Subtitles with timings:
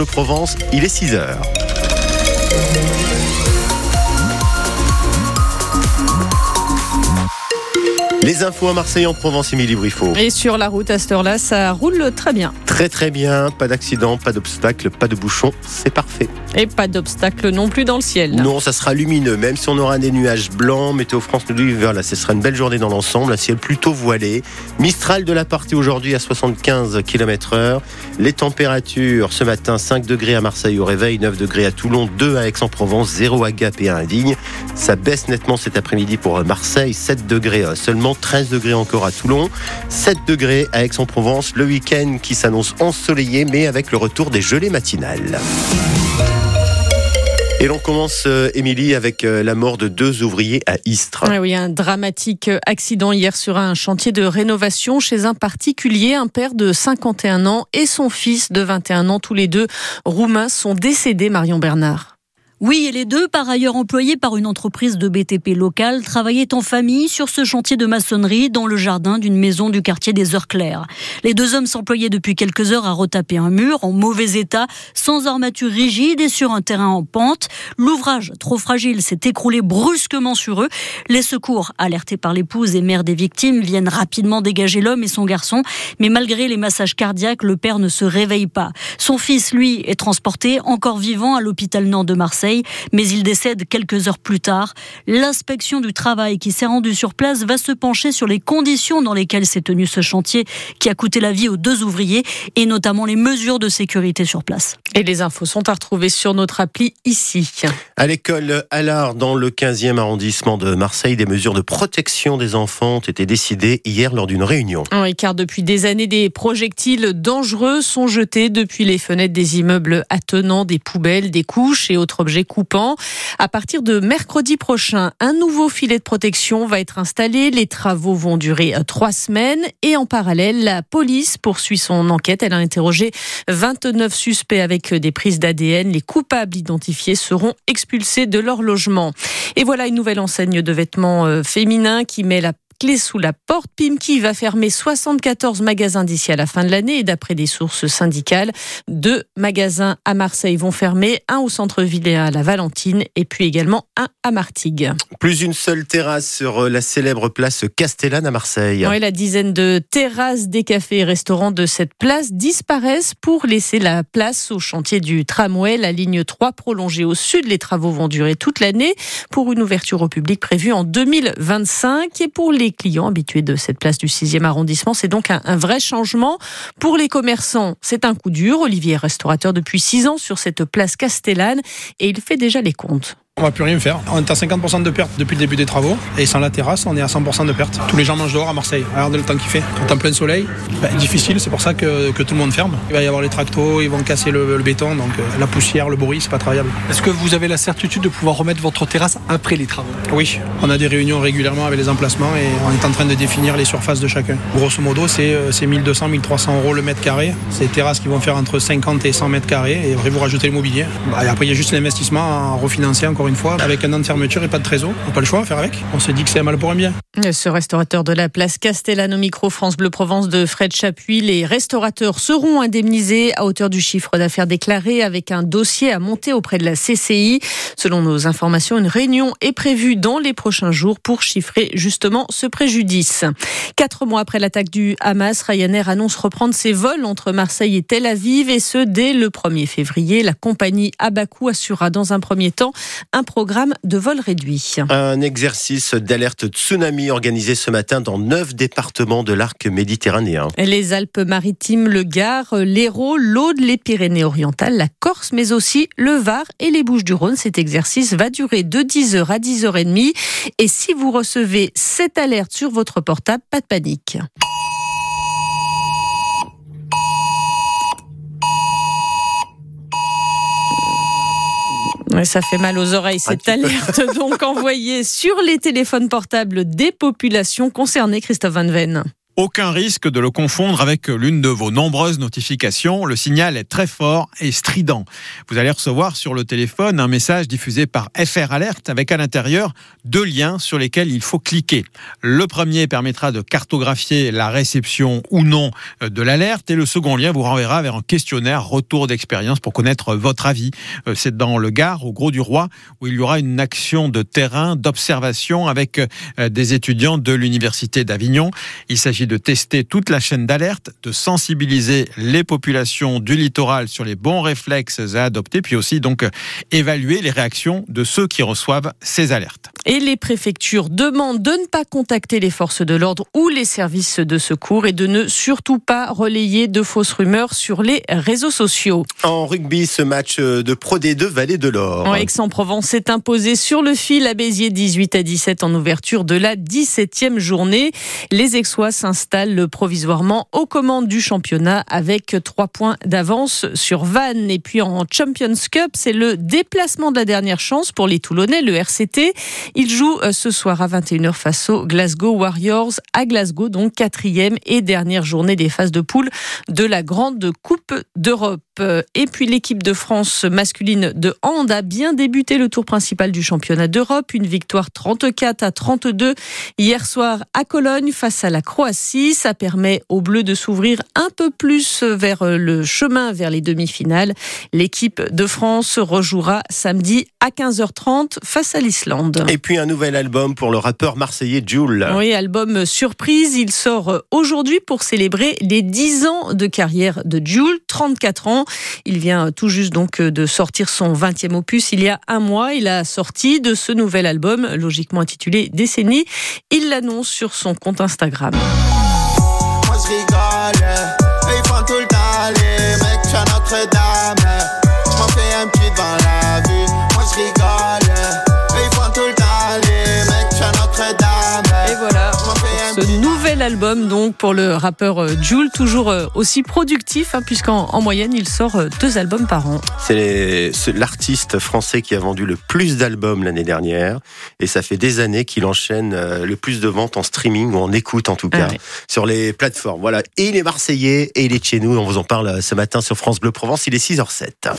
[0.00, 1.42] de Provence, il est 6 heures.
[8.22, 10.14] Les infos à Marseille en Provence, Émilie Briffaut.
[10.14, 12.54] Et sur la route à cette heure-là, ça roule très bien.
[12.78, 16.28] Très très bien, pas d'accident, pas d'obstacle, pas de bouchon, c'est parfait.
[16.54, 18.36] Et pas d'obstacle non plus dans le ciel.
[18.36, 20.94] Non, ça sera lumineux, même si on aura des nuages blancs.
[20.94, 23.92] Météo France nous dit voilà, ce sera une belle journée dans l'ensemble, un ciel plutôt
[23.92, 24.44] voilé.
[24.78, 27.80] Mistral de la partie aujourd'hui à 75 km/h.
[28.20, 32.36] Les températures ce matin 5 degrés à Marseille au réveil, 9 degrés à Toulon, 2
[32.36, 34.36] à Aix-en-Provence, 0 à Gap et 1 à Digne.
[34.76, 39.50] Ça baisse nettement cet après-midi pour Marseille, 7 degrés seulement, 13 degrés encore à Toulon,
[39.88, 41.56] 7 degrés à Aix-en-Provence.
[41.56, 45.38] Le week-end qui s'annonce ensoleillé, mais avec le retour des gelées matinales.
[47.60, 51.24] Et l'on commence, euh, Émilie, avec euh, la mort de deux ouvriers à Istres.
[51.26, 56.14] Ah oui, un dramatique accident hier sur un chantier de rénovation chez un particulier.
[56.14, 59.66] Un père de 51 ans et son fils de 21 ans, tous les deux
[60.04, 62.17] roumains, sont décédés, Marion Bernard.
[62.60, 66.60] Oui, et les deux, par ailleurs employés par une entreprise de BTP locale, travaillaient en
[66.60, 70.48] famille sur ce chantier de maçonnerie dans le jardin d'une maison du quartier des Heures
[70.48, 70.84] Claires.
[71.22, 75.28] Les deux hommes s'employaient depuis quelques heures à retaper un mur en mauvais état, sans
[75.28, 77.46] armature rigide et sur un terrain en pente.
[77.76, 80.68] L'ouvrage, trop fragile, s'est écroulé brusquement sur eux.
[81.08, 85.26] Les secours, alertés par l'épouse et mère des victimes, viennent rapidement dégager l'homme et son
[85.26, 85.62] garçon.
[86.00, 88.72] Mais malgré les massages cardiaques, le père ne se réveille pas.
[88.98, 92.47] Son fils, lui, est transporté encore vivant à l'hôpital Nord de Marseille
[92.92, 94.74] mais il décède quelques heures plus tard.
[95.06, 99.14] L'inspection du travail qui s'est rendue sur place va se pencher sur les conditions dans
[99.14, 100.44] lesquelles s'est tenu ce chantier
[100.78, 102.22] qui a coûté la vie aux deux ouvriers
[102.56, 104.76] et notamment les mesures de sécurité sur place.
[104.94, 107.50] Et les infos sont à retrouver sur notre appli ici.
[107.96, 112.96] À l'école Allard, dans le 15e arrondissement de Marseille, des mesures de protection des enfants
[112.96, 114.84] ont été décidées hier lors d'une réunion.
[114.92, 120.04] Oui, car depuis des années, des projectiles dangereux sont jetés depuis les fenêtres des immeubles
[120.08, 122.96] attenant des poubelles, des couches et autres objets coupant.
[123.38, 127.50] À partir de mercredi prochain, un nouveau filet de protection va être installé.
[127.50, 132.42] Les travaux vont durer euh, trois semaines et en parallèle, la police poursuit son enquête.
[132.42, 133.10] Elle a interrogé
[133.48, 135.90] 29 suspects avec des prises d'ADN.
[135.90, 139.12] Les coupables identifiés seront expulsés de leur logement.
[139.56, 143.32] Et voilà une nouvelle enseigne de vêtements euh, féminins qui met la clé sous la
[143.32, 143.66] porte.
[143.76, 147.86] Pimki va fermer 74 magasins d'ici à la fin de l'année et d'après des sources
[147.86, 148.52] syndicales,
[148.88, 153.44] deux magasins à Marseille vont fermer, un au centre-ville et à la Valentine et puis
[153.44, 154.92] également un à Martigues.
[155.20, 158.86] Plus une seule terrasse sur la célèbre place Castellane à Marseille.
[158.86, 163.78] Oui, la dizaine de terrasses des cafés et restaurants de cette place disparaissent pour laisser
[163.78, 165.76] la place au chantier du tramway.
[165.76, 168.94] La ligne 3 prolongée au sud, les travaux vont durer toute l'année
[169.30, 173.78] pour une ouverture au public prévue en 2025 et pour les clients habitués de cette
[173.78, 174.94] place du 6e arrondissement.
[174.94, 176.38] C'est donc un, un, vrai changement.
[176.80, 178.60] Pour les commerçants, c'est un coup dur.
[178.60, 181.60] Olivier est restaurateur depuis 6 ans sur cette place Castellane
[182.00, 183.16] et il fait déjà les comptes.
[183.38, 184.00] On va plus rien faire.
[184.12, 185.96] On est à 50% de perte depuis le début des travaux.
[186.18, 187.78] Et sans la terrasse, on est à 100% de perte.
[187.86, 188.84] Tous les gens mangent dehors à Marseille.
[188.92, 189.62] Regardez le temps qu'il fait.
[189.76, 190.44] Quand en plein soleil,
[190.82, 191.38] ben, difficile.
[191.38, 192.76] C'est pour ça que, que, tout le monde ferme.
[192.90, 194.96] Il va y avoir les tractos, ils vont casser le, le béton.
[194.96, 196.68] Donc euh, la poussière, le bruit, c'est pas travaillable.
[196.90, 199.88] Est-ce que vous avez la certitude de pouvoir remettre votre terrasse après les travaux?
[200.12, 200.40] Oui.
[200.60, 203.56] On a des réunions régulièrement avec les emplacements et on est en train de définir
[203.56, 204.36] les surfaces de chacun.
[204.56, 207.32] Grosso modo, c'est 1200, 1300 euros le mètre carré.
[207.50, 209.90] C'est des terrasses qui vont faire entre 50 et 100 mètres carrés.
[209.90, 210.86] Et après, vous rajoutez le mobilier.
[211.22, 214.42] Et après, il y a juste l'investissement à refinancer encore une fois avec un fermeture
[214.42, 214.92] et pas de trésor.
[215.04, 215.72] On n'a pas le choix à faire avec.
[215.92, 216.94] On s'est dit que c'est mal pour un bien.
[217.30, 222.20] Ce restaurateur de la place Castellano Micro France Bleu Provence de Fred Chapuis, les restaurateurs
[222.20, 226.64] seront indemnisés à hauteur du chiffre d'affaires déclaré avec un dossier à monter auprès de
[226.64, 227.40] la CCI.
[227.76, 232.46] Selon nos informations, une réunion est prévue dans les prochains jours pour chiffrer justement ce
[232.46, 233.24] préjudice.
[233.76, 238.06] Quatre mois après l'attaque du Hamas, Ryanair annonce reprendre ses vols entre Marseille et Tel
[238.06, 240.22] Aviv et ce dès le 1er février.
[240.22, 242.72] La compagnie Abakou assurera dans un premier temps
[243.12, 244.76] un programme de vol réduit.
[244.90, 250.48] Un exercice d'alerte tsunami organisé ce matin dans neuf départements de l'arc méditerranéen.
[250.58, 256.70] Les Alpes-Maritimes, le Gard, l'Hérault, l'Aude, les Pyrénées-Orientales, la Corse, mais aussi le Var et
[256.70, 257.36] les Bouches-du-Rhône.
[257.36, 260.12] Cet exercice va durer de 10h à 10h30.
[260.58, 264.18] Et si vous recevez cette alerte sur votre portable, pas de panique.
[272.24, 277.70] Ça fait mal aux oreilles, cette alerte donc envoyée sur les téléphones portables des populations
[277.70, 279.04] concernées, Christophe Van Ven.
[279.38, 283.04] Aucun risque de le confondre avec l'une de vos nombreuses notifications.
[283.04, 285.04] Le signal est très fort et strident.
[285.48, 289.74] Vous allez recevoir sur le téléphone un message diffusé par FR Alert avec à l'intérieur
[290.04, 291.84] deux liens sur lesquels il faut cliquer.
[292.20, 295.70] Le premier permettra de cartographier la réception ou non
[296.00, 300.16] de l'alerte et le second lien vous renverra vers un questionnaire retour d'expérience pour connaître
[300.16, 300.72] votre avis.
[301.06, 302.68] Euh, c'est dans le Gard, au Gros du Roi,
[303.00, 306.00] où il y aura une action de terrain, d'observation avec
[306.40, 308.50] euh, des étudiants de l'Université d'Avignon.
[308.88, 314.04] Il s'agit de tester toute la chaîne d'alerte, de sensibiliser les populations du littoral sur
[314.04, 316.26] les bons réflexes à adopter, puis aussi donc
[316.72, 319.70] évaluer les réactions de ceux qui reçoivent ces alertes.
[319.86, 324.20] Et les préfectures demandent de ne pas contacter les forces de l'ordre ou les services
[324.20, 329.04] de secours et de ne surtout pas relayer de fausses rumeurs sur les réseaux sociaux.
[329.22, 332.14] En rugby, ce match de Pro D2 Vallée de l'Or.
[332.16, 336.56] Aix-en-Provence s'est imposé sur le fil à Béziers 18 à 17 en ouverture de la
[336.56, 337.92] 17e journée.
[338.30, 344.50] Les Aixois s'installent provisoirement aux commandes du championnat avec trois points d'avance sur Vannes.
[344.50, 348.62] Et puis en Champions Cup, c'est le déplacement de la dernière chance pour les Toulonnais,
[348.62, 349.32] le RCT.
[349.74, 354.56] Il joue euh, ce soir à 21h face aux Glasgow Warriors à Glasgow, donc quatrième
[354.66, 356.30] et dernière journée des phases de poule
[356.68, 358.62] de la Grande Coupe d'Europe.
[359.14, 363.42] Et puis l'équipe de France masculine de hand a bien débuté le tour principal du
[363.42, 364.34] championnat d'Europe.
[364.34, 366.34] Une victoire 34 à 32
[366.78, 369.34] hier soir à Cologne face à la Croatie.
[369.34, 374.34] Ça permet aux Bleus de s'ouvrir un peu plus vers le chemin vers les demi-finales.
[374.72, 379.44] L'équipe de France rejouera samedi à 15h30 face à l'Islande.
[379.48, 382.06] Et puis un nouvel album pour le rappeur marseillais Jules.
[382.14, 383.56] Oui, album surprise.
[383.56, 388.64] Il sort aujourd'hui pour célébrer les 10 ans de carrière de Jules, 34 ans.
[389.04, 392.74] Il vient tout juste donc de sortir son 20e opus il y a un mois.
[392.74, 396.24] Il a sorti de ce nouvel album, logiquement intitulé Décennie.
[396.70, 398.52] Il l'annonce sur son compte Instagram.
[413.68, 418.32] Album donc pour le rappeur euh, Jules, toujours euh, aussi productif hein, puisqu'en en moyenne
[418.32, 419.78] il sort euh, deux albums par an.
[420.00, 424.20] C'est l'artiste français qui a vendu le plus d'albums l'année dernière
[424.58, 427.92] et ça fait des années qu'il enchaîne le plus de ventes en streaming ou en
[427.92, 428.74] écoute en tout cas ah
[429.06, 430.00] sur les plateformes.
[430.00, 432.74] Voilà, et il est marseillais et il est chez nous, on vous en parle ce
[432.74, 434.72] matin sur France Bleu Provence, il est 6h07.